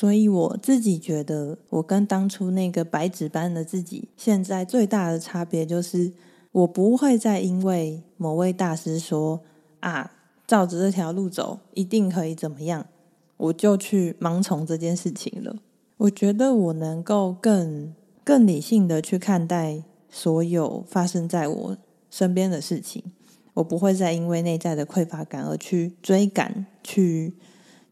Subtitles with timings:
[0.00, 6.10] 所以我自己觉得，我跟当初那个白纸般的自己，现在最大的差别就是，
[6.52, 9.42] 我不会再因为某位大师说
[9.80, 10.10] 啊，
[10.46, 12.86] 照着这条路走一定可以怎么样，
[13.36, 15.56] 我就去盲从这件事情了。
[15.98, 17.94] 我觉得我能够更
[18.24, 21.76] 更理性的去看待所有发生在我
[22.10, 23.04] 身边的事情，
[23.52, 27.34] 我不会再因为内在的匮乏感而去追赶去。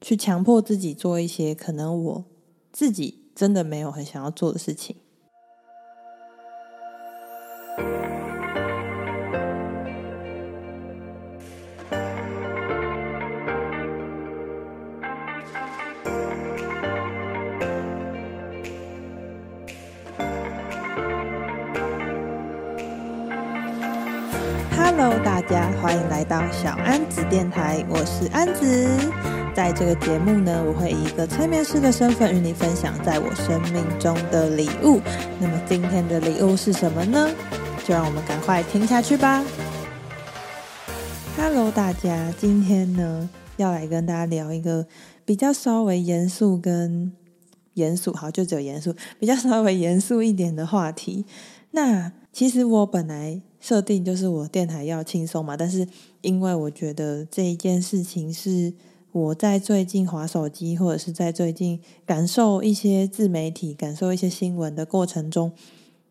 [0.01, 2.25] 去强迫自己做一些可能我
[2.73, 4.97] 自己真的没有很想要做的事情。
[25.49, 28.87] 家欢迎来到小安子电台，我是安子。
[29.55, 35.01] 在这个节目呢，我会以一个催眠师的身份与你分享在我生命中的礼物。
[35.41, 37.31] 那么今天的礼物是什么呢？
[37.87, 39.43] 就让我们赶快听下去吧。
[41.39, 44.87] Hello，大家，今天呢要来跟大家聊一个
[45.25, 47.11] 比较稍微严肃跟
[47.73, 51.25] 严肃，好，就只有严肃，比较稍微严肃一点的话题。
[51.71, 55.87] 那其实我本来设定就是我电台要轻松嘛，但是
[56.21, 58.75] 因为我觉得这一件事情是。
[59.11, 65.51] 我在最近划手机，或者是在最近感受一些自媒体、感受一些新闻的过程中，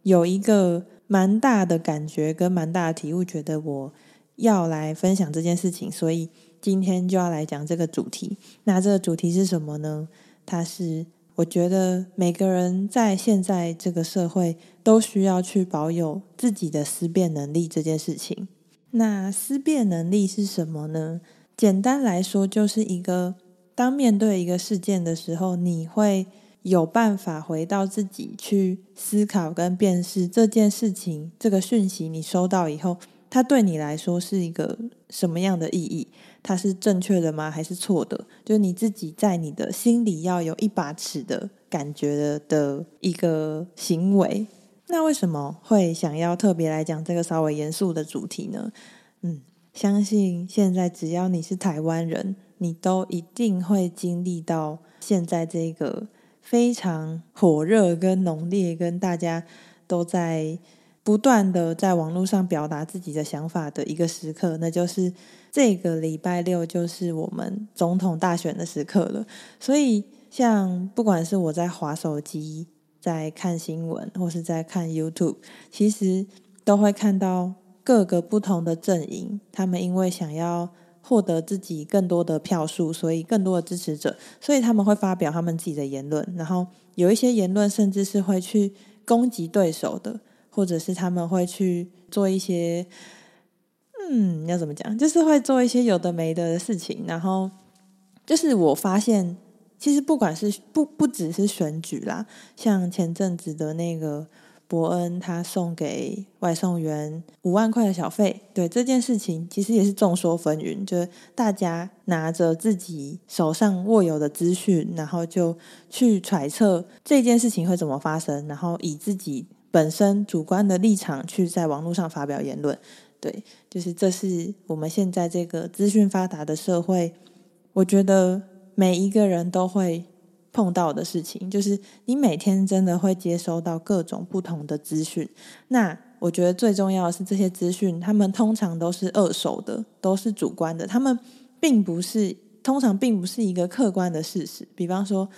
[0.02, 3.94] 有一个蛮大的感觉跟蛮大的体悟，觉得我
[4.38, 6.28] 要来分享这件事情，所以
[6.60, 8.36] 今天就要来讲这个主题。
[8.64, 10.10] 那这个主题是什么呢？
[10.44, 11.06] 它是
[11.38, 18.48] 我觉得每个人在现在这个社会都需要去保有自己的思辨能力这件事情。
[18.92, 21.22] 那思辨能力是什么呢？
[21.56, 23.36] 简单来说，就是一个
[23.76, 26.26] 当面对一个事件的时候，你会
[26.64, 32.98] 有办法回到自己去思考跟辨识这件事情，这个讯息你收到以后，
[33.30, 34.80] 它对你来说是一个
[35.12, 36.08] 什么样的意义？
[36.48, 37.52] 它是正确的吗？
[37.52, 38.26] 还是错的？
[38.46, 44.48] 就是你自己在你的心里要有一把尺的感觉的的一个行为。
[44.88, 48.72] 那为什么会想要特别来讲这个稍微严肃的主题呢？
[49.24, 49.42] 嗯。
[49.74, 56.08] 相信现在只要你是台湾人，你都一定会经历到现在这个
[56.42, 59.44] 非常火热、跟浓烈、跟大家
[59.86, 60.58] 都在
[61.04, 65.14] 不断的在网络上表达自己的想法的一个时刻，那就是
[65.58, 69.26] 这个礼拜六就是我们总统大选的时刻了。
[69.60, 72.68] 所以，像不管是我在滑手机、
[73.02, 75.38] 在看新闻，或是在看 YouTube，
[75.72, 76.28] 其实
[76.64, 77.56] 都会看到。
[77.84, 80.70] 各个不同的阵营，他们因为想要
[81.02, 86.34] 获得自己更多的票数，所以更多的支持者，所以他们会发表他们自己的言论。
[86.36, 88.74] 然后有一些言论甚至是会去
[89.06, 90.20] 攻击对手的，
[90.50, 92.86] 或者是他们会去做一些，
[94.10, 94.98] 嗯，要怎么讲？
[94.98, 97.04] 就是会做一些有的没的的事情。
[97.08, 97.50] 然后
[98.26, 99.38] 就是我发现，
[99.78, 102.26] 其实不管是不不只是选举啦，
[102.56, 104.28] 像前阵子的那个。
[104.70, 115.58] 伯恩他送给外送员五万块的小费，对这件事情其实也是众说纷纭，就是大家拿着自己手上握有的资讯，然后就
[115.90, 122.78] 去揣测这件事情会怎么发生，然后以自己本身主观的立场去在网络上发表言论。
[123.22, 123.44] 对，
[123.78, 127.14] 就是这是我们现在这个资讯发达的社会，
[127.74, 128.42] 我觉得
[128.74, 130.06] 每一个人都会。
[130.54, 135.30] 碰到的事情就是，你每天真的会接收到各种不同的资讯。
[135.68, 141.20] 那我觉得最重要的是，这些资讯他们通常都是二手的，都是主观的，他们
[141.60, 144.68] 并不是，通常并不是一个客观的事实。
[144.74, 145.30] 比方说，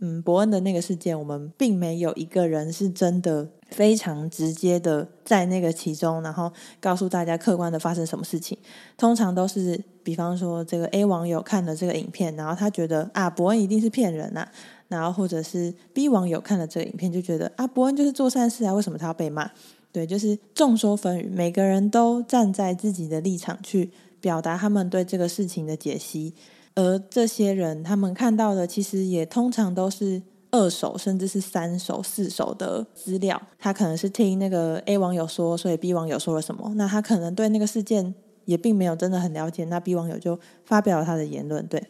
[0.00, 8.56] 嗯，伯恩的那个事件，我们并没有一个人是真的非常直接的在那个其中，然后告诉大家客观的发生什么事情。
[8.96, 9.82] 通常都是。
[10.06, 14.52] 比方说，这个 A 网友看了这个影片，然后他觉得啊，伯恩一定是骗人呐、啊。
[14.86, 19.50] 然后或者是 B 网友看了这个影片，就觉得啊，伯恩就是做善事啊，为什么他要被骂？
[19.90, 23.90] 对，就是众说纷纭，每个人都站在自己的立场去
[24.20, 26.32] 表达他们对这个事情的解析。
[26.76, 33.42] 而这些人，他们看到的其实也通常都是二手，甚至是三手、四手的资料。
[33.58, 38.14] 他可能是听那个 A 网友说，所以 B 网友说了什么，那他可能对那个事件。
[38.46, 41.66] 也并没有真的很了解，那 B 网友就发表了他的言论。
[41.66, 41.82] 对，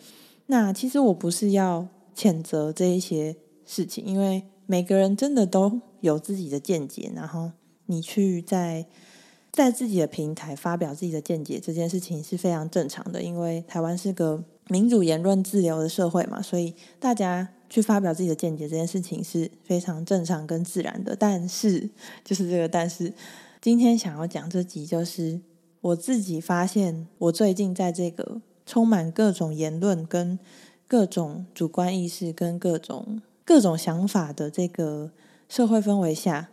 [0.47, 1.87] 那其实我不是要
[2.17, 3.37] 谴责这一些
[3.67, 7.51] 事情，因为每个人真的都有自己的见解，然后
[7.85, 8.87] 你去在
[9.53, 13.23] 在自己的平台发表自己的见解，这件事情是非常正常的。
[13.23, 21.15] 因为台湾是个民主言论自由的社会嘛，所以大家去发表自己的见解这件事情是非常正常跟自然的。
[21.15, 21.89] 但是，
[22.25, 23.13] 就是这个但是，
[23.61, 25.41] 今天想要讲这集，就是
[25.81, 30.39] 我自己发现，我最近在这个充满各种言论跟
[30.89, 35.13] 各种主观意识跟各种各种想法的这个
[35.49, 36.49] 社会氛围下，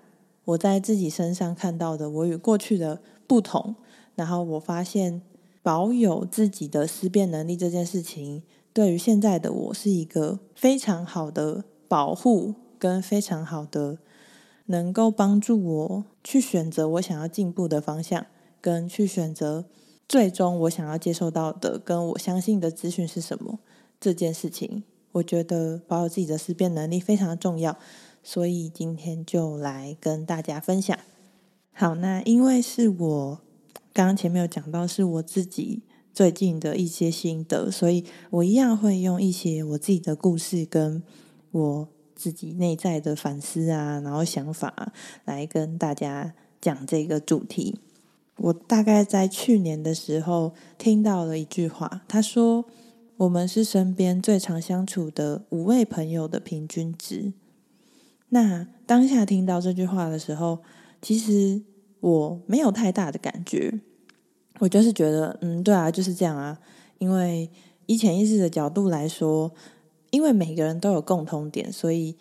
[0.46, 3.76] 我在自己身上看到的我与过去的不同，
[4.16, 5.22] 然后我发现
[5.64, 13.98] 保有自己的思辨能力这件事情，对于现在的我是一个非常好的保护，跟非常好的
[14.66, 18.26] 能够帮助我去选择我想要进步的方向，
[18.60, 19.66] 跟去选择
[20.08, 23.60] 最终我想要接受到的，跟我相信的资讯是什么
[24.00, 24.84] 这件事情，
[25.14, 27.78] 我觉得保有自己的思辨能力非常重要。
[28.22, 30.98] 所以今天就来跟大家分享。
[31.74, 33.42] 好，那因为是我
[33.94, 41.04] 刚刚前面有讲到，是我自己最近的一些心得，所以我一样会用一些我自己的故事跟
[41.52, 44.92] 我自己内在的反思啊，然后想法
[45.26, 47.80] 来跟大家讲这个主题。
[48.38, 52.66] 我大概在去年的时候听到了一句话，他说
[53.18, 57.34] ：“我们是身边最常相处的五位朋友的平均值。”
[58.30, 60.64] 那当下听到这句话的时候，
[61.00, 61.62] 其实
[62.04, 63.80] 我没有太大的感觉，
[64.60, 66.60] 我就是觉得，嗯，对啊，就是这样啊。
[66.98, 67.50] 因为
[67.86, 69.50] 以潜意识的角度来说，
[70.10, 72.18] 因为每个人都有共通点，所以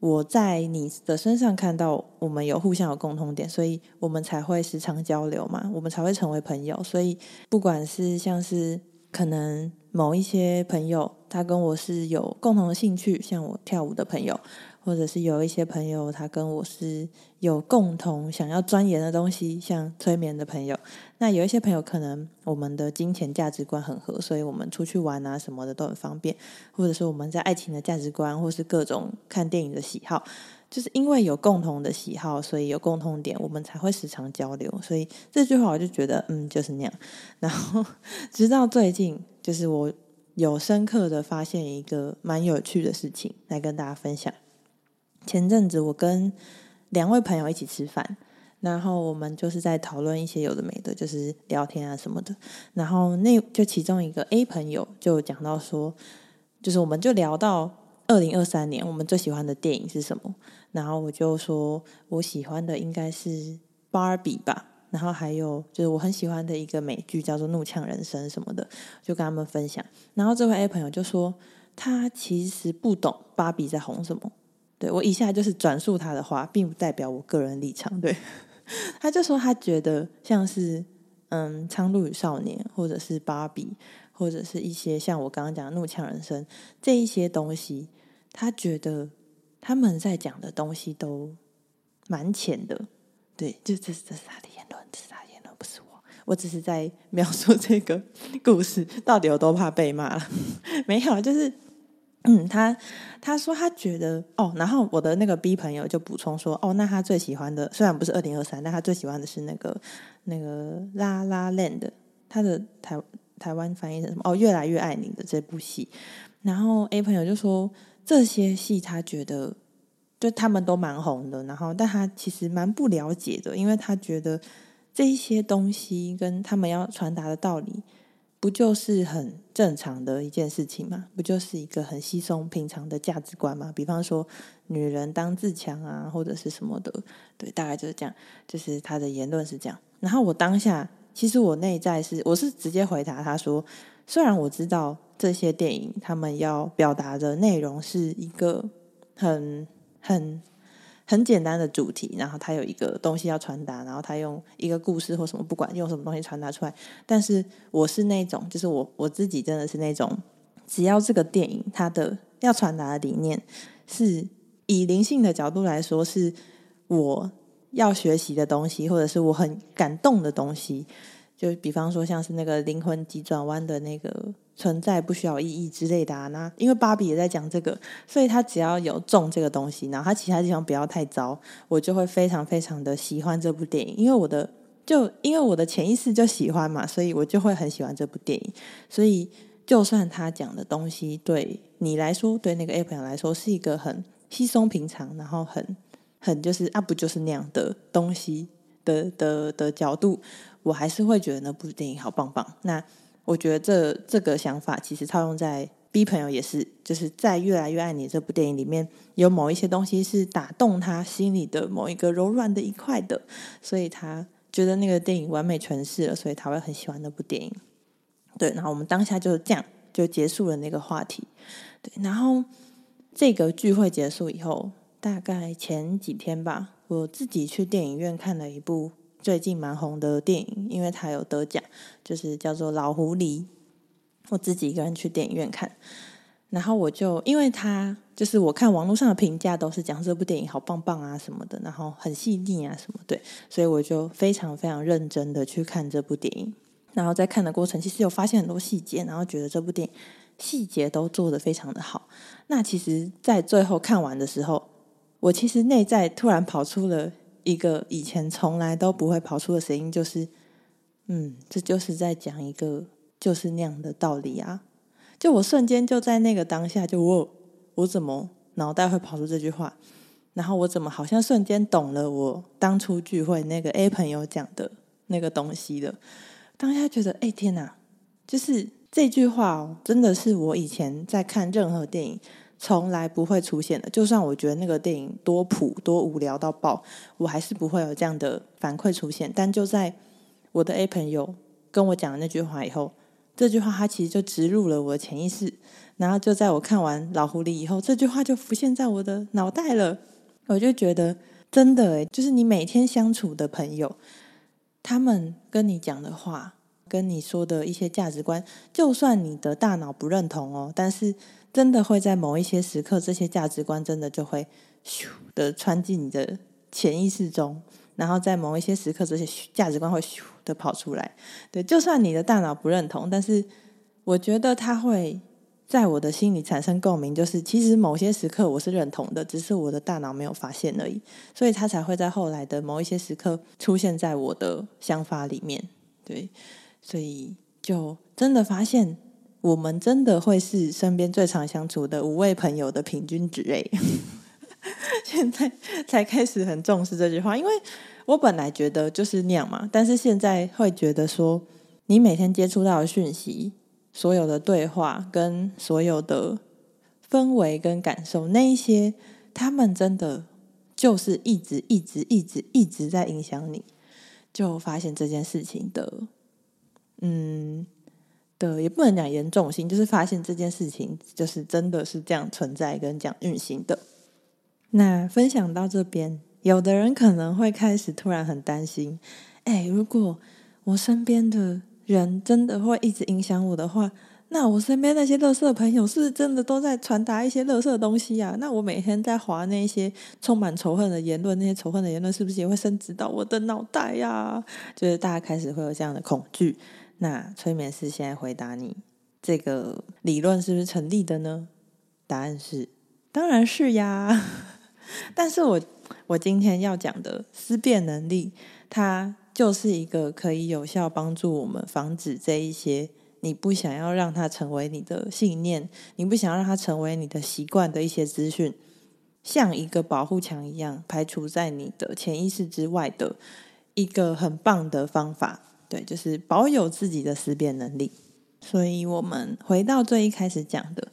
[0.00, 6.82] 我在你的身上看到我们有互相有共通点，所以我们才会时常交流嘛，我们才会成为朋友。
[6.82, 7.18] 所以
[7.50, 8.80] 不管是像是
[9.12, 14.40] 可能某一些朋友，他跟我是有共同的兴趣，像我跳舞的朋友。
[14.86, 17.08] 或者是有一些朋友，他跟我是
[17.40, 20.78] 有共同想要钻研的东西，像催眠的朋友。
[21.18, 26.36] 那有一些朋友可能我们的金钱价值观很合，所以我们出去玩啊什么的都很方便。
[26.70, 30.22] 或者是我们在爱情的价值观，或是各种看电影的喜好，
[30.70, 34.72] 就是因为有共同的喜好，所以有共同点，我们才会时常交流。
[34.80, 36.92] 所以这句话我就觉得，嗯，就是那样。
[37.40, 37.84] 然后
[38.30, 39.92] 直到最近，就是我
[40.36, 44.32] 有深刻的发现一个蛮有趣的事情，来跟大家分享。
[45.26, 46.32] 前阵子我跟
[46.90, 48.16] 两位朋友一起吃饭，
[48.60, 52.34] 然后我们就是在讨论一些有的没的，就是聊天啊什么的。
[52.74, 55.92] 然后那就其中一个 A 朋友就讲到说，
[56.62, 57.70] 就是我们就聊到
[58.06, 60.34] 二零二三年我们最喜欢的电影是什么。
[60.72, 63.58] 然后我就说我喜欢的应该是
[63.90, 64.66] 芭比吧。
[64.90, 68.66] 然后还有就是我很喜欢的一个美剧叫做《怒呛人生》什么的，
[69.02, 69.84] 就跟他们分享。
[70.14, 71.34] 然后这位 A 朋友就说
[71.74, 74.30] 他其实不懂芭比在红什么。
[74.78, 77.98] 对，我以下就是转述他的话，并不代表我个人立场。
[78.00, 78.14] 对，
[79.00, 80.84] 他就说他觉得像是
[81.30, 83.74] 嗯《苍鹭与少年》或者是芭比，
[84.12, 86.44] 或者是一些像我刚刚讲的《怒呛人生》
[86.82, 87.88] 这一些东西，
[88.32, 89.08] 他觉得
[89.62, 91.34] 他们在讲的东西都
[92.08, 92.78] 蛮浅的。
[93.34, 96.02] 对，就这是这是他的言论，这是他的言论，不是我。
[96.26, 98.02] 我只是在描述这个
[98.44, 100.28] 故事到底有多怕被骂了。
[100.86, 101.50] 没有，就是。
[102.26, 102.76] 嗯，他
[103.20, 109.80] 他说他觉得哦，然后我的那个 B 朋友就补充说，哦，那他最喜欢的虽然不是二零二三，但他最喜欢的是那个
[110.24, 111.90] 那个拉拉 land，
[112.28, 113.00] 他的台
[113.38, 114.22] 台湾翻译成什么？
[114.24, 115.88] 哦，越来越爱你的这部戏。
[116.42, 117.70] 然后 A 朋友就说
[118.04, 119.54] 这些戏他觉得
[120.18, 124.40] 就他们都蛮红的，然后但他其实蛮不了解的，因为他觉得
[124.94, 127.82] 这些东西跟他们要传达的道理。
[128.46, 131.06] 不就是很正常的一件事情吗？
[131.16, 133.72] 不就是一个很稀松平常的价值观吗？
[133.74, 134.24] 比方说，
[134.68, 136.94] 女人当自强啊，或者是什么的，
[137.36, 138.14] 对，大概就是这样。
[138.46, 139.76] 就是他的言论是这样。
[139.98, 143.64] 然后我当下，其实我内在是，我是直接回答他说，
[144.06, 148.64] 虽然我知道这些电影他们要表达的内容是一个
[149.16, 149.66] 很
[150.00, 150.40] 很。
[151.06, 156.74] 很简单的主题，然后他有一个东西要传达，然后他用一个故事或什么，不管用什么东西传达出来。
[157.06, 160.18] 但是我是那种，就是我我自己真的是那种，
[160.66, 163.40] 只要这个电影它的要传达的理念
[163.86, 164.26] 是
[164.66, 166.34] 以灵性的角度来说，是
[166.88, 167.30] 我
[167.70, 170.86] 要学习的东西，或者是我很感动的东西。
[171.36, 184.48] 就比方说，像是那个灵魂急转弯的那个存在不需要意义之类的啊，那因为芭比也在讲这个，所以他只要有中这个东西，然后他其他地方不要太糟，我就会非常非常的喜欢这部电影，因为我的
[184.86, 188.52] 就因为我的潜意识就喜欢嘛，所以我就会很喜欢这部电影。
[188.88, 189.30] 所以
[189.66, 195.76] 就算他讲的东西对你来说，对那个 A 朋友来说是一个很稀松平常，然后很
[196.18, 198.48] 很就是啊不就是那样的东西
[198.84, 200.20] 的的的角度。
[200.62, 202.44] 我还是会觉得那部电影好棒棒。
[202.62, 202.82] 那
[203.26, 213.22] 我觉得这这个想法其实套用在 B 朋友也是，就是在《越来越爱你》这部电影里面，有某一些东西是打动他心里的某一个柔软的一块的，
[213.60, 217.52] 所以他觉得那个电影完美诠释了，所以他会很喜欢那部电影。
[218.38, 221.24] 对，然后我们当下就这样就结束了那个话题。
[221.82, 222.44] 对，然后
[223.14, 228.92] 这个聚会结束以后，大概前几天吧，我自己去电影院看了一部
[229.26, 231.60] 最近蛮红的电影，因为它有得奖，
[232.04, 233.40] 就是叫做《老狐狸》。
[234.28, 235.68] 我自己一个人去电影院看，
[236.50, 246.54] 然后我就因为它就是我看网络上的评价都是讲这部电影好棒棒啊什么的，然后很细腻啊什么，对，所以我就非常非常认真的去看这部电影。
[246.92, 249.94] 然后在看的过程，其实有发现很多细节，然后觉得这部电影
[250.38, 252.06] 细节都做得非常的好。
[252.46, 254.68] 那其实，在最后看完的时候，
[255.18, 257.10] 我其实内在突然跑出了
[257.46, 260.26] 一个以前从来都不会跑出的声音，就是，
[261.06, 262.84] 嗯，这就是在讲一个
[263.20, 264.64] 就是那样的道理啊。
[265.16, 267.34] 就我瞬间就在那个当下，就我
[267.76, 269.76] 我怎么脑袋会跑出这句话？
[270.34, 274.72] 然后我怎么好像瞬间懂了我当初聚会那个 A 朋友讲的
[275.06, 275.94] 那个东西了。
[276.56, 277.76] 当下觉得，哎，天哪！
[278.26, 282.20] 就是这句话哦，真的是我以前在看任何电影
[282.58, 283.90] 从来不会出现的。
[283.90, 286.82] 就算我觉得那个电影多普、多无聊到爆，
[287.18, 289.30] 我还是不会有这样的反馈出现。
[289.34, 289.94] 但就在
[290.52, 291.34] 我的 A 朋友
[291.70, 292.92] 跟我讲了那句话以后，
[293.36, 295.52] 这句话它其实就植入了我的潜意识。
[295.96, 299.98] 然后就在我看完《老狐狸》以后，这句话就浮现在我的脑袋了。
[300.48, 301.16] 我就觉得，
[301.50, 303.96] 真的诶，就是你每天相处的朋友。
[304.82, 306.54] 他们跟你讲的话，
[306.86, 311.14] 跟你说的一些价值观，就算你的大脑不认同哦，但是
[311.56, 314.46] 真的会在某一些时刻，这些价值观真的就会
[314.84, 316.38] 咻的穿进你的
[316.70, 317.62] 潜意识中，
[317.94, 321.16] 然后在某一些时刻，这些价值观会咻的跑出来。
[321.50, 323.42] 对，就算你的大脑不认同，但是
[324.04, 325.18] 我觉得它会。
[325.68, 331.02] 在我的心里产生共鸣，就是其实某些时刻我是认同的，只是我的大脑没有发现而已，
[331.34, 335.60] 所以它才会在后来的某一些时刻出现在我的想法里面。
[336.04, 336.30] 对，
[336.80, 338.96] 所以就真的发现，
[339.46, 343.70] 我们真的会是身边最常相处的五位朋友的平均值诶。
[345.04, 345.50] 现在
[345.86, 347.50] 才开始很重视这句话，因为
[348.06, 351.40] 我本来觉得就是那样嘛，但是现在会觉得说，
[351.86, 353.52] 你每天接触到的讯息。
[353.92, 356.38] 所有的对话跟所有的
[357.10, 358.92] 氛围跟感受，那一些
[359.32, 360.26] 他们真的
[360.76, 363.64] 就是一直一直一直一直在影响你，
[364.34, 366.00] 就发现这件事情的，
[367.00, 367.66] 嗯
[368.38, 373.78] 的也不能讲严重性，就是发现这件事情就是真的是这样存在跟这样运行的。
[374.70, 378.98] 那分享到这边，有的人可能会开始突然很担心，
[379.44, 380.18] 哎，如果
[380.64, 381.62] 我身边的。
[381.86, 383.88] 人真的会一直影响我的话，
[384.30, 388.34] 那我身边那些垃圾朋友是不是真的都在传达一些垃圾的东西啊？
[388.40, 394.42] 那我每天在滑那些充满仇恨的言论，那些仇恨的言论是不是也会升值到我的脑袋呀、
[394.74, 396.58] 就是大家开始会有这样的恐惧。
[396.98, 398.76] 那催眠师现在回答你，
[399.22, 401.48] 这个理论是不是成立的呢？
[402.06, 402.68] 答案是，
[403.12, 404.24] 当然是呀。
[405.14, 405.60] 但是我
[406.08, 408.32] 我今天要讲的思辨能力，
[408.70, 409.16] 它。
[409.36, 412.88] 就是一个可以有效帮助我们防止这一些
[413.20, 418.54] 你不想要让它成为你的信念，你不想要让它成为你的习惯的一些资讯，
[419.22, 423.16] 像一个保护墙一样排除在你的潜意识之外的
[423.74, 425.42] 一个很棒的方法。
[425.68, 427.90] 对，就是保有自己的思辨能力。
[428.40, 430.88] 所以，我们回到最一开始讲的，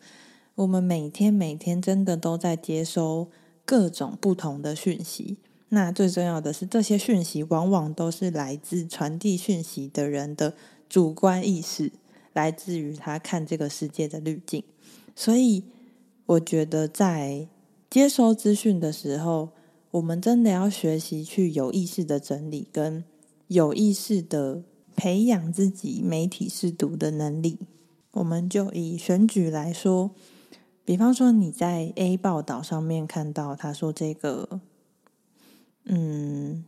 [0.56, 3.30] 我们每天每天真的都在接收
[3.66, 5.38] 各种不同的讯息。
[5.70, 10.54] 那最重要的是，这些讯息往往都是来自传递讯息的人的
[10.88, 11.92] 主观意识，
[12.34, 14.64] 来自于他看这个世界的滤镜。
[15.16, 15.64] 所以，
[16.26, 17.48] 我觉得在
[17.90, 19.50] 接收资讯的时候，
[19.92, 23.04] 我们真的要学习去有意识的整理，跟
[23.48, 24.64] 有意识的
[24.96, 27.60] 培养自己媒体识读的能力。
[28.12, 30.12] 我们就以选举来说，
[30.86, 34.62] 比方说你在 A 报道上面看到他说这个。
[35.86, 36.64] 嗯，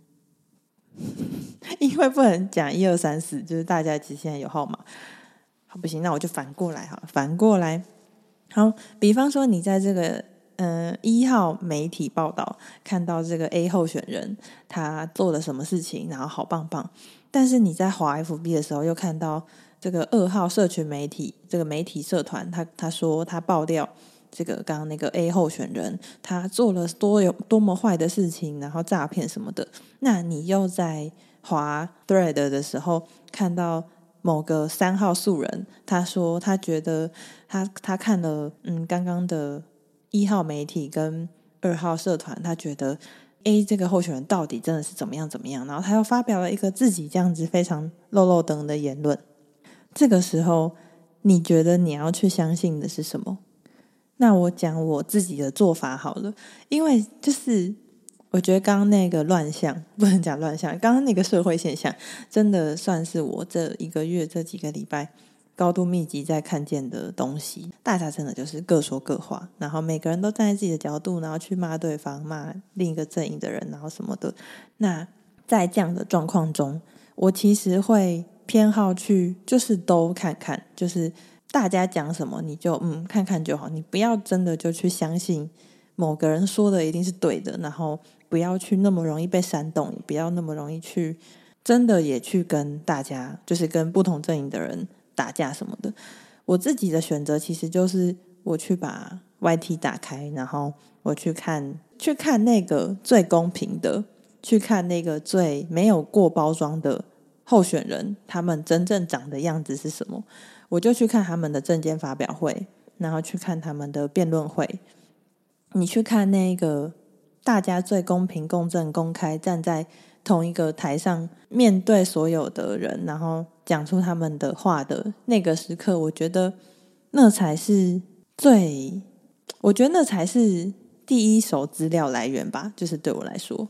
[1.79, 4.79] 因为不能讲一二三四，就是大家其实现在有号码，
[5.67, 7.85] 好不行，那我就反过来哈，反过来，
[8.51, 10.25] 好，比方说你在这个、
[10.57, 16.89] 嗯、一号媒体报道看到这个 A 候选人他做了什么事情，然后好棒棒，
[17.31, 19.45] 但是你在滑 FB 的时候又看到
[19.79, 23.89] 这个二号社群媒体这个媒体社团，他他说他爆料。
[24.37, 29.65] 这个刚刚那个 A 候选人，他做了多有多么坏的事情，然后诈骗什么的。
[29.99, 31.09] 那你又在
[31.39, 33.85] 滑 Thread 的时候看到
[34.21, 37.09] 某个三号素人，他说他觉得
[37.47, 39.63] 他他看了嗯刚刚的
[40.21, 41.27] 一号媒体跟
[41.61, 42.97] 二号社团，他觉得
[43.43, 49.17] A 这个候选人到底真的是怎么样怎么样，然后他又发表了一个自己这样子非常落落长的言论。
[49.93, 50.75] 这个时候，
[51.23, 53.39] 你觉得你要去相信的是什么？
[54.17, 56.33] 那我讲我自己的做法好了，
[56.69, 57.75] 因为就是
[58.31, 61.93] 我觉得刚刚那个乱象不能讲乱象，刚刚那个社会现象
[62.29, 65.11] 真的算是我这一个月这几个礼拜
[65.55, 67.71] 高度密集在看见的东西。
[67.81, 74.33] 大家真的就是各说各话，然后每个人都站在自己的角度，然后去骂对方，骂另一个阵营的人，然后什么的。
[74.77, 75.07] 那
[75.47, 76.81] 在这样的状况中，
[77.15, 81.11] 我其实会偏好去就是都看看，就是。
[81.51, 85.49] 大家讲什么你就嗯看看就好，你不要真的就去相信
[85.95, 87.97] 某个人说的一定是对的，然后
[88.27, 91.17] 不要去那么容易被煽动，不要那么容易去
[91.63, 94.85] 真的也去跟大家就是跟不同阵营的人
[95.15, 95.93] 打架什么的。
[96.45, 104.03] 我自己的选择其实就是我去把 YT 打开，然后我去看去看那个最公平的，
[104.43, 107.05] 去看那个最没有过包装的
[107.43, 110.23] 候选人，他们真正长的样子是什么。
[110.69, 112.67] 我就去看他们的证件发表会，
[112.97, 114.79] 然后去看他们的辩论会。
[115.73, 116.93] 你去看那个
[117.43, 119.85] 大家最公平、公正、公开站在
[120.23, 126.53] 同一个台上，面对所有的人，然后讲出他们的话的那个时刻，我觉得
[127.11, 128.01] 那才是
[128.37, 129.01] 最，
[129.61, 130.73] 我觉得那才是
[131.05, 132.73] 第一手资料来源吧。
[132.75, 133.69] 就是对我来说，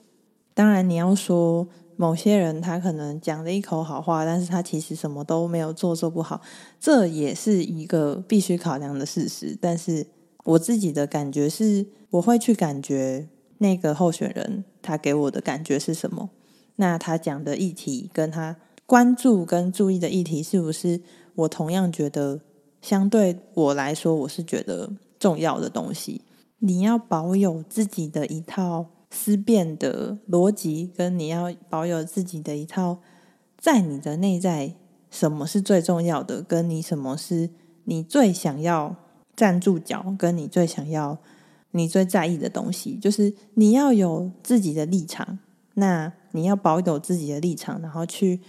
[0.53, 1.67] 当然你要说。
[1.97, 6.41] 某些人他可能讲了一口好话，但是他其实什么都没有做，做不好，
[6.77, 9.57] 这也是一个必须考量的事实。
[9.61, 10.05] 但是
[10.43, 16.31] 我自己的感觉是，我会去感觉那个候选人他给我的感觉是什么，
[16.77, 18.55] 那他讲的议题跟他
[18.85, 21.01] 关注跟注意的议题，是不是
[21.35, 22.41] 我同样觉得
[22.81, 26.21] 相对我来说我是觉得重要的东西？
[26.59, 28.87] 你要保有自己的一套。
[29.11, 32.97] 思辨的逻辑，跟你要保有自己的一套，
[33.57, 34.75] 在你的内在，
[35.09, 36.41] 什么是最重要的？
[36.41, 37.49] 跟你什么是
[37.85, 38.93] 你最想要
[39.33, 40.13] 站住脚？
[40.19, 41.17] 跟你最想要、
[41.71, 45.39] 你最在意的东西，就是你要有自己的立场。
[45.75, 48.41] 那你要保有自己的立场，然后去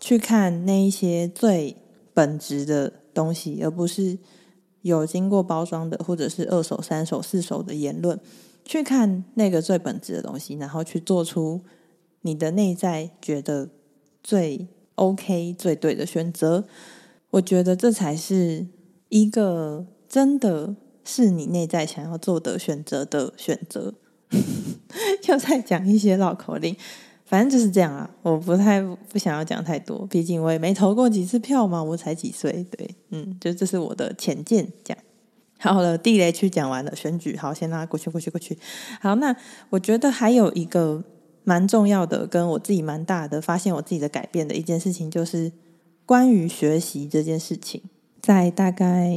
[0.00, 1.76] 去看那一些最
[2.14, 4.18] 本质的东西，而不是
[4.82, 8.18] 有经过包装的，或者是二手、三手、四手的言论。
[8.64, 11.62] 去看那个最本质的东西，然后去做出
[12.20, 13.70] 你的内在觉得
[14.22, 16.66] 最 OK、最对的选择。
[17.30, 18.66] 我觉得这才是
[19.08, 23.94] 一个真的是你内在想要做的选择的选择。
[25.22, 26.74] 就在讲一些绕口令，
[27.24, 28.08] 反正就是这样啊。
[28.22, 32.66] 我不太不想要讲太多，毕竟我也没投过几次票嘛，我才几岁。
[32.70, 34.96] 对，嗯，就这是我的浅见，讲。
[35.60, 38.56] 好了，地雷区讲完了，选举好，先拉过去，过去，过去。
[39.00, 39.34] 好，那
[39.70, 41.02] 我觉得还有一个
[41.42, 45.50] 蛮重要的，跟我自己蛮大的发现，我自己的改变的一件事情，就是
[46.06, 47.82] 关于学习这件事情。
[48.22, 49.10] 在大概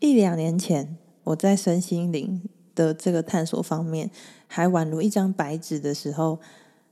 [0.00, 2.42] 一两年前，我在身心灵
[2.74, 4.10] 的这个探索方面
[4.46, 6.38] 还宛如一张白纸的时候，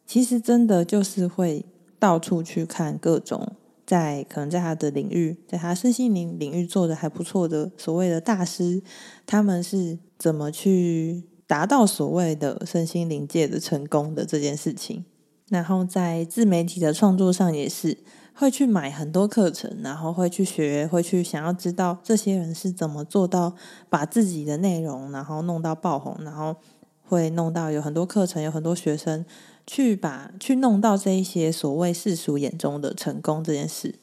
[0.06, 1.64] 其实真的就是会
[1.98, 3.56] 到处去看各种。
[3.86, 8.80] 在可能在他的领域，在他身心灵领域做的还不错的所谓的大师，
[9.26, 15.04] 他们是怎么去达到所谓的身心灵界的成功的这件事情？
[15.48, 17.98] 然后在自媒体的创作上也是
[18.34, 23.54] 会去买很多课程，然后会去学，会去想要知道这些人是怎么做到
[23.88, 26.56] 把自己的内容然后弄到爆红，然后
[27.04, 29.24] 会弄到有很多课程，有很多学生。
[29.66, 33.94] 去把去弄到这一些所谓世俗眼中的成功这件事，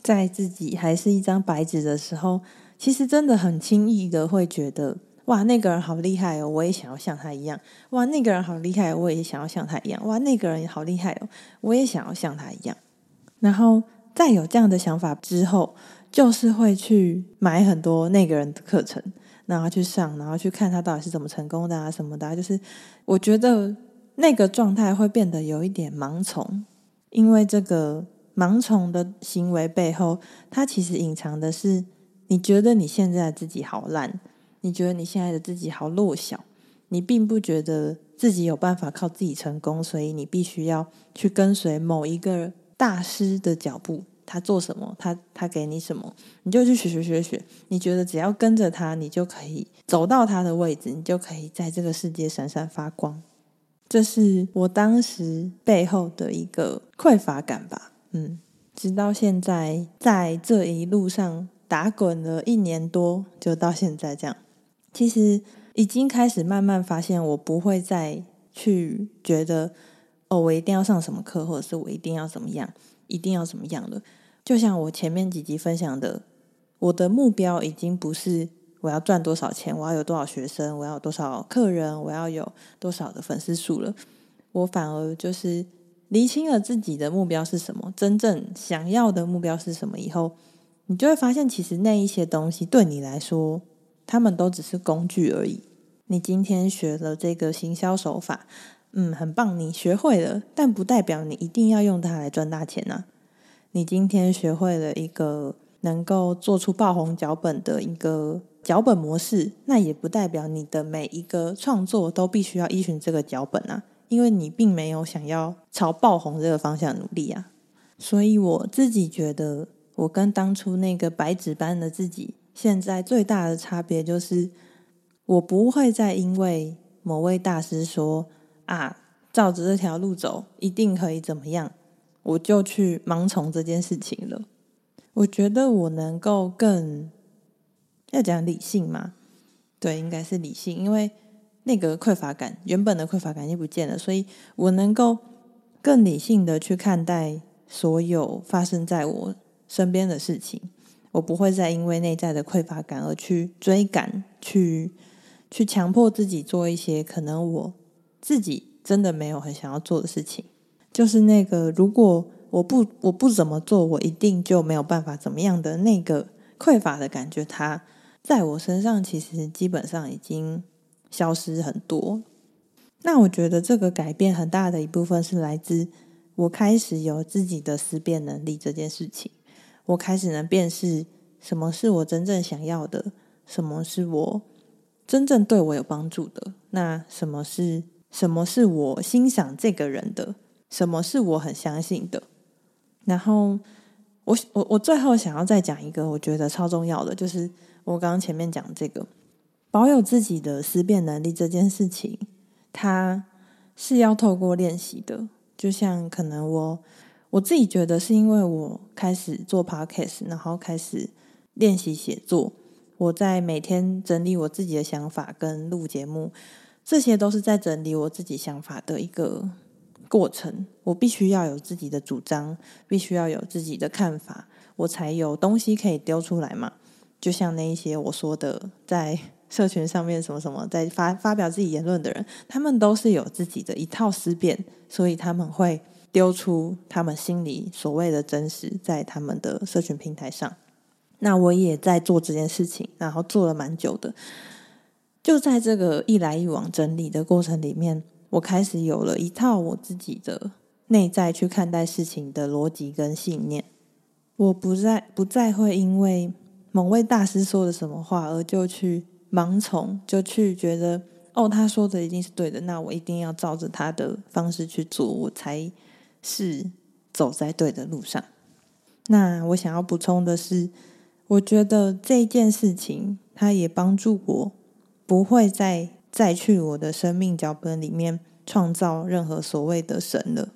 [0.00, 2.42] 在自己还是一张白纸的时候，
[2.78, 7.58] 其实真的很轻易的会觉得，哇，那个人好厉害哦，我也想要像他一样。
[7.90, 10.00] 哇，那个人好厉害，我也想要像他一样。
[10.06, 11.28] 哇，那个人也好厉害哦，
[11.62, 12.76] 我也想要像他一样。
[13.40, 13.82] 然后
[14.14, 15.74] 在有这样的想法之后，
[16.10, 19.02] 就是会去买很多那个人的课程，
[19.46, 22.36] 然后去上，然后去看他到底是怎么成功的啊什么的。
[22.36, 22.60] 就是
[23.04, 23.76] 我觉得。
[24.18, 26.64] 那个状态会变得有一点盲从，
[27.10, 30.18] 因为这个盲从的行为背后，
[30.48, 31.84] 它其实隐藏的是
[32.28, 34.18] 你觉得你现在自己好烂，
[34.62, 36.42] 你觉得你现在的自己好弱小，
[36.88, 47.42] 你并不觉得自己有办法靠自己成功，所以你必须要去跟随某一个大师的脚步，他做什么，他他给你什么，你就去学学学学。
[47.68, 53.22] 你觉得只要跟着他，你就可以走到他的位置，你就可以在这个世界闪闪发光。
[53.88, 58.40] 这是我当时背后的一个匮乏感吧，嗯，
[58.74, 64.36] 直到现在，在这一路上打滚了一年多，就到现在这样。
[64.92, 65.40] 其实
[65.74, 69.72] 已经开始慢慢发现，我不会再去觉得
[70.28, 72.72] 哦，我一定要上什么课，或者是我一定要怎么样，
[73.06, 74.02] 一定要怎么样的。
[74.44, 76.22] 就像我前面几集分享的，
[76.78, 78.48] 我的目标已经不是
[78.80, 83.94] 我要赚多少钱，我要有多少学生，我要有多少客人，我要有多少的粉丝数了。
[84.52, 85.66] 我反而就是
[86.08, 90.32] 厘清了自己的目标是什么，真正想要的目标是什么以后，
[90.86, 93.62] 你就会发现，其实那一些东西对你来说，
[94.06, 95.62] 他们都只是工具而已。
[96.06, 98.46] 你今天学了这个行销手法，
[98.98, 103.04] 嗯，很棒，你学会了，但不代表你一定要用它来赚大钱啊。
[103.72, 117.50] 你今天学会了一个能够做出爆红脚本的一个脚本模式，那也不代表你的每一个创作都必须要依循这个脚本啊，因为你并没有想要朝爆红这个方向努力啊。
[117.98, 124.48] 所以我自己觉得，我跟当初那个白纸般的自己，现在最大的差别就是，
[125.26, 128.26] 我不会再因为某位大师说
[128.66, 128.98] 啊，
[129.32, 131.72] 照着这条路走一定可以怎么样。
[132.22, 134.42] 我就去盲从这件事情了。
[135.14, 137.10] 我觉得我能够更
[138.10, 139.14] 要讲理性嘛，
[139.78, 141.12] 对，应该是理性，因为
[141.62, 144.26] 那个匮乏感，原本的匮乏感就不见了，所以
[144.56, 145.18] 我能够
[145.80, 149.34] 更理性的去看待所有发生在我
[149.68, 150.60] 身边的事情。
[151.12, 154.92] 我不会再因为内在的匮乏感而去追赶，去
[155.50, 157.72] 去强迫自己做一些可能我
[158.20, 160.44] 自己真的没有很想要做的事情。
[160.92, 167.82] 就是那个，如果我不我不怎么做，我一定就没有办法怎么样的那个匮乏的感觉，它
[168.22, 170.64] 在我身上其实基本上已经
[171.10, 172.22] 消失很多。
[173.02, 175.88] 那我觉得这个改变很大的一部分是来自
[176.34, 179.30] 我开始有自己的思辨能力这件事情，
[179.84, 181.04] 我开始能辨识
[181.38, 183.12] 什么是我真正想要的，
[183.44, 184.42] 什么是我
[185.06, 187.84] 真正对我有帮助的，那什么是
[188.16, 190.36] 什么是我欣赏这个人的。
[190.70, 192.22] 什么是我很相信的？
[193.04, 193.58] 然后
[194.24, 197.50] 我我我最后想要再讲一个，我觉得超重要的，就是
[197.84, 199.06] 我刚刚前面讲这个
[199.70, 202.18] 保有自己的思辨能力这件事情，
[202.72, 203.24] 它
[203.76, 205.28] 是要透过练习的。
[205.58, 206.78] 就像可能我
[207.28, 211.10] 我自己觉得是因为我开始做 podcast，然后开始
[211.52, 212.52] 练习写作，
[212.96, 216.32] 我在每天整理我自己的想法跟录节目，
[216.86, 219.50] 这些都是在整理我自己想法的一个。
[220.08, 224.46] 过程，我必须要有自己的主张，必须要有自己的看法，
[224.76, 226.74] 我才有东西可以丢出来嘛。
[227.20, 229.18] 就像那一些我说的，在
[229.50, 240.54] 社群上面什么什么，在发发表自己言论的人，他们都是有自己的一套思辨，所以他们会丢出他们心里所谓的真实，在他们的社群平台上。
[241.18, 244.14] 那我也在做这件事情，然后做了蛮久的，
[245.26, 248.04] 就在这个一来一往整理的过程里面。
[248.30, 250.52] 我开始有了一套我自己的
[250.86, 253.64] 内在去看待事情的逻辑跟信念，
[254.36, 256.32] 我不再不再会因为
[256.70, 265.72] 某位大师说的什么话而就去盲从，就去觉得哦，他说的一定是对的，那我一定要照着他的方式去做，我才
[266.22, 266.70] 是
[267.12, 268.22] 走在对的路上。
[269.08, 270.70] 那我想要补充的是，
[271.26, 274.52] 我觉得这件事情它也帮助我
[275.06, 275.90] 不会再。
[276.12, 280.48] 再去我的生命脚本里面创造任何所谓的神了，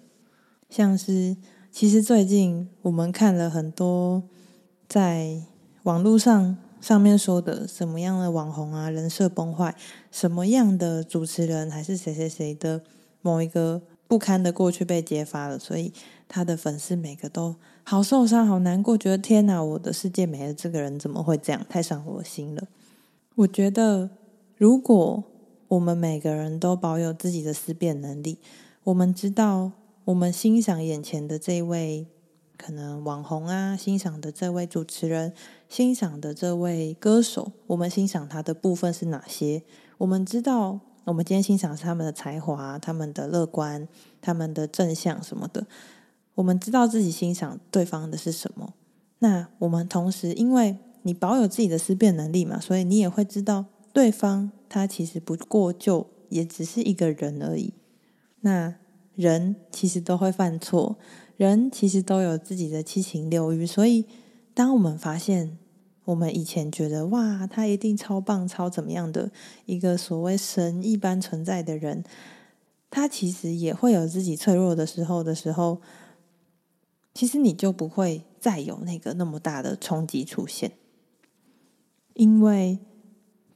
[0.71, 1.37] 像是
[1.71, 4.23] 其实最近我们看了很多
[4.89, 5.43] 在
[5.83, 9.77] 网络上上面说的什么样的网红啊，人设崩坏，
[10.11, 12.81] 什么样的主持人还是谁谁谁的
[13.21, 15.93] 某一个不堪的过去被揭发了，所以
[16.27, 21.67] 他的粉丝每个都好受伤、好难过，觉得天哪，我的世界没了，这个人怎么会这样？
[21.69, 22.67] 太伤我心了。
[23.35, 24.09] 我觉得
[24.61, 25.25] 如果
[25.69, 28.37] 我们每个人都保有自己的思辨能力。
[28.85, 29.73] 我们知道，
[30.05, 32.07] 我们欣赏眼前的这位
[32.59, 35.33] 可能网红啊，欣赏的这位主持人，
[35.71, 39.63] 欣赏的这位歌手，我们欣赏他的部分是哪些？
[39.97, 43.89] 我们知道，我们今天欣赏是他们的才华、他们的乐观、
[44.21, 45.67] 他们的正向什么的。
[46.35, 48.75] 我们知道自己欣赏对方的是什么。
[49.21, 53.65] 那我们同时，因为你保有自己的思辨能力嘛，所以你也会知道。
[53.93, 57.75] 对方他其实不过就也只是一个人而已。
[58.41, 58.77] 那
[59.15, 60.97] 人其实都会犯错，
[61.37, 63.67] 人其实都有自己的七情六欲。
[63.67, 64.07] 所以，
[64.55, 65.59] 当我们发现
[66.05, 69.31] 我们以前觉得哇，他一定超棒、超怎么样的
[69.67, 72.03] 一个所谓神一般存在的人，
[72.91, 75.83] 他其实也会有自己脆弱的时候的时候，
[77.13, 80.73] 其实你就不会再有那个那么大的冲击出现。
[82.15, 82.79] 因为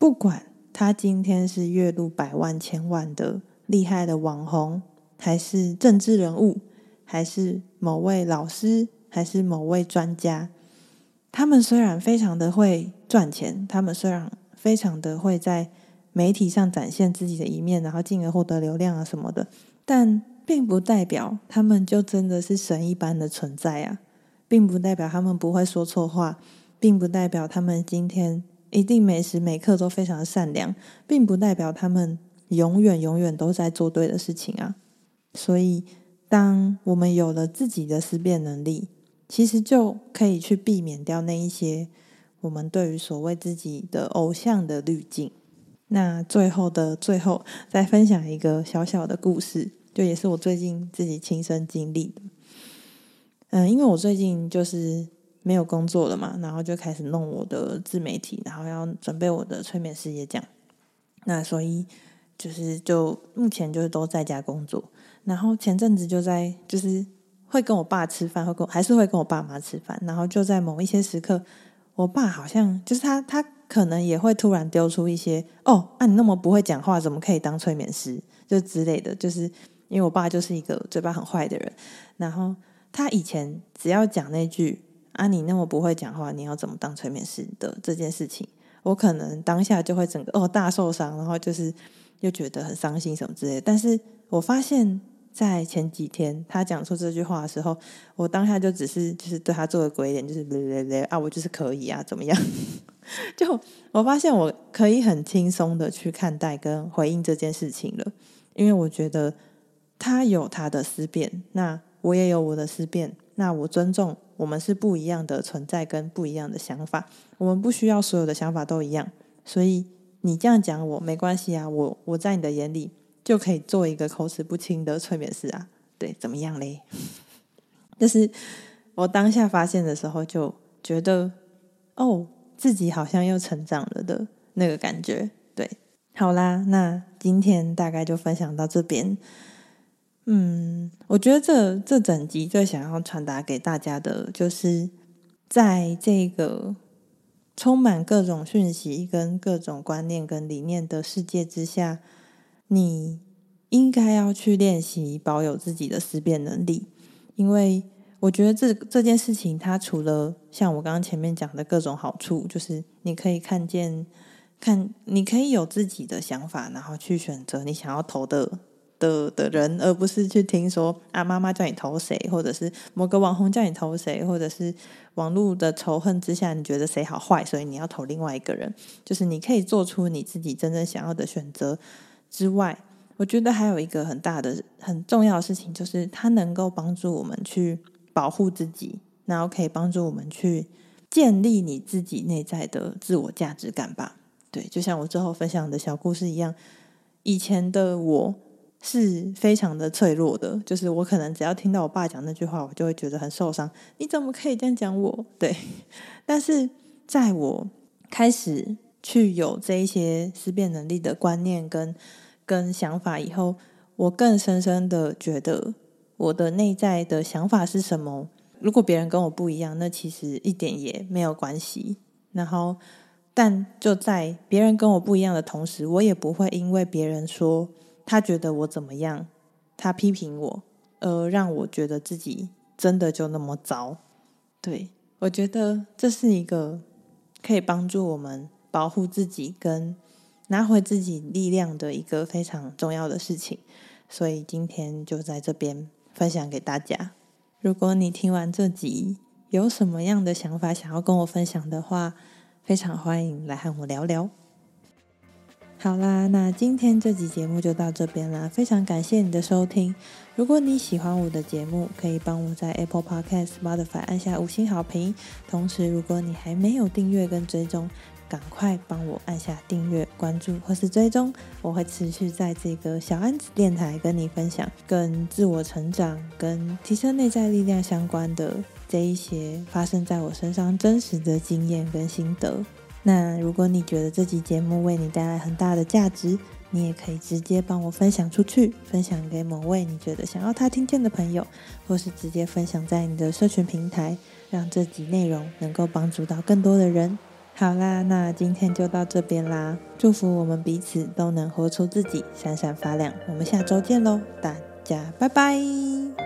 [0.04, 4.82] 不管他今天是月入百万、千万的厉害的网红，
[5.18, 6.58] 还是政治人物，
[7.06, 10.50] 还是某位老师，还是某位专家，
[11.32, 15.70] 他们虽然非常的会赚钱，他们虽然非常的会在
[16.12, 19.48] 媒体上展现自己的一面，然后进而获得流量啊什么的，
[19.86, 24.00] 但并不代表他们就真的是神一般的存在啊，
[24.46, 26.38] 并不代表他们不会说错话，
[26.78, 30.74] 并不代表他们今天一定每时每刻都非常的善良，
[31.06, 34.74] 并不代表他们永远永远都在做对的事情啊。
[35.32, 35.84] 所以，
[36.28, 38.88] 当我们有了自己的思辨能力，
[39.28, 41.88] 其实就可以去避免掉那一些
[42.40, 45.30] 我们对于所谓自己的偶像的滤镜。
[45.88, 52.22] 那最后的最后，再分享一个小小的故事，就也是我最近自己亲身经历的。
[53.50, 55.06] 嗯，因为我最近就是
[55.44, 60.42] 没有工作了嘛，然后就开始弄我的自媒体，然后要准备我的催眠事业讲。
[61.26, 61.86] 那所以
[62.36, 64.82] 就是就目前就是都在家工作，
[65.22, 67.06] 然后前阵子就在就是。
[67.46, 71.40] 会跟我爸吃饭，会跟还是会跟我爸妈吃饭，然后就在某一些时刻，
[71.94, 78.20] 我爸好像就是他，他可能也会突然丢出一些哦，啊，你那么不会讲话，怎么可以当催眠师？
[78.48, 79.42] 就之类的，就是
[79.86, 81.72] 因为我爸就是一个嘴巴很坏的人，
[82.16, 82.56] 然后
[82.90, 84.82] 他以前只要讲那句
[85.14, 88.46] 啊，你那么不会讲话，你要怎么当催眠师的这件事情，
[88.82, 91.72] 我可能当下就会整个哦大受伤，然后就是
[92.20, 93.98] 又觉得很伤心什么之类，但是
[94.28, 95.00] 我发现。
[95.34, 97.76] 在前几天，他讲出这句话的时候，
[98.14, 102.42] 我当下就只是就是对他做个鬼脸，就是咧咧咧啊，我就是可以啊，怎么样？
[103.36, 103.58] 就
[103.90, 108.12] 我发现我可以很轻松的去看待跟回应这件事情了，
[108.54, 109.34] 因为我觉得
[109.98, 119.10] 他有他的思辨，那我也有我的思辨，那我尊重我们是不一样的存在跟不一样的想法，我们不需要所有的想法都一样，
[119.44, 119.86] 所以
[120.20, 122.92] 你这样讲我没关系啊，我我在你的眼里。
[123.24, 126.82] 就可以做一个口齿不清的催眠师啊，对，怎么样嘞？
[127.98, 128.30] 就是
[128.94, 131.32] 我当下发现的时候，就觉得
[131.94, 132.26] 哦，
[132.58, 135.30] 自己好像又成长了的那个感觉。
[135.54, 135.70] 对，
[136.14, 139.16] 好啦，那今天大概就分享到这边。
[140.26, 144.90] 嗯，我觉得这这整集最想要传达给大家的，就是
[145.48, 146.76] 在这个
[147.56, 152.00] 充满各种讯息、跟各种观念、跟理念的世界之下。
[152.68, 153.20] 你
[153.68, 156.86] 应该要去练习保有自己的思辨能力，
[157.36, 157.84] 因为
[158.20, 164.06] 我觉得这这件事情，它除了像我刚刚前面讲的各种好处，就是你可以看见，
[164.58, 168.60] 看你可以有自己的想法，然后去选择你想要投的
[169.04, 174.74] 的的人，而不是去听说啊妈妈叫你投谁，或者是某个网红叫你投谁，或者是
[175.14, 181.78] 网络的仇恨之下，你觉得谁好坏，所以你要投另外一个人，就是你可以做出你自己真正想要的选择。
[182.30, 182.76] 之外，
[183.16, 187.78] 我觉得还有一个很大的、很重要的事情，就是它能够帮助我们去
[188.12, 190.66] 保护自己，然后可以帮助我们去
[191.08, 194.16] 建立你自己内在的自我价值感吧。
[194.50, 196.54] 对，就像我最后分享的小故事一样，
[197.22, 198.34] 以前的我
[198.84, 203.70] 是非常的脆弱的，就是我可能只要听到我爸讲那句话，我就会觉得很受伤。
[203.96, 205.26] 你怎么可以这样讲我？
[205.38, 205.56] 对，
[206.26, 206.68] 但是
[207.06, 207.70] 在我
[208.10, 211.94] 开始去有这一些思辨能力的观念跟。
[212.46, 213.56] 跟想法以后，
[213.96, 215.72] 我更深深的觉得
[216.18, 218.28] 我的内在的想法是什么。
[218.60, 221.96] 如果别人跟我不一样，那其实一点也没有关系。
[222.32, 222.76] 然后，
[223.32, 227.66] 但就在别人跟我不一样的同时，我也不会因为别人说
[228.06, 229.26] 他觉得我怎么样，
[229.76, 230.62] 他批评我，
[231.00, 233.98] 而让我觉得自己真的就那么糟。
[234.60, 234.90] 对，
[235.20, 236.80] 我觉得这是一个
[237.42, 239.96] 可以帮助我们保护自己跟。
[240.48, 243.60] 拿回自己力量的一个非常重要的事情，
[244.10, 247.12] 所以今天就在这边分享给大家。
[247.60, 249.16] 如果你听完这集
[249.48, 252.12] 有什么样的想法想要跟我分享的话，
[252.62, 254.43] 非常欢迎来和我聊聊。
[255.84, 259.94] 好啦，那今天这集节目就到这边啦，非常感谢你的收听。
[260.34, 265.14] 如果你喜欢我的节目，可以帮我在 Apple Podcast、Spotify 按下五星好评。
[265.46, 267.86] 同时，如果你还没有订阅跟追踪，
[268.30, 278.56] 赶快帮我按下订阅、关注或是追踪，我会持续在这个小安子电台跟你分享跟自我成长、跟提升内在力量相关的
[278.88, 282.64] 这一些发生在我身上真实的经验跟心得。
[283.06, 286.38] 那如果你觉得这集节目为你带来很大的价值，
[286.70, 291.46] 你也可以直接帮我分享出去，分享给某位你觉得想要他听见的朋友，
[291.86, 294.16] 或是直接分享在你的社群平台，
[294.50, 297.18] 让这集内容能够帮助到更多的人。
[297.54, 303.12] 好啦，那今天就到这边啦，祝福我们彼此都能活出自己，闪闪发亮。
[303.28, 306.23] 我们下周见喽，大家拜拜。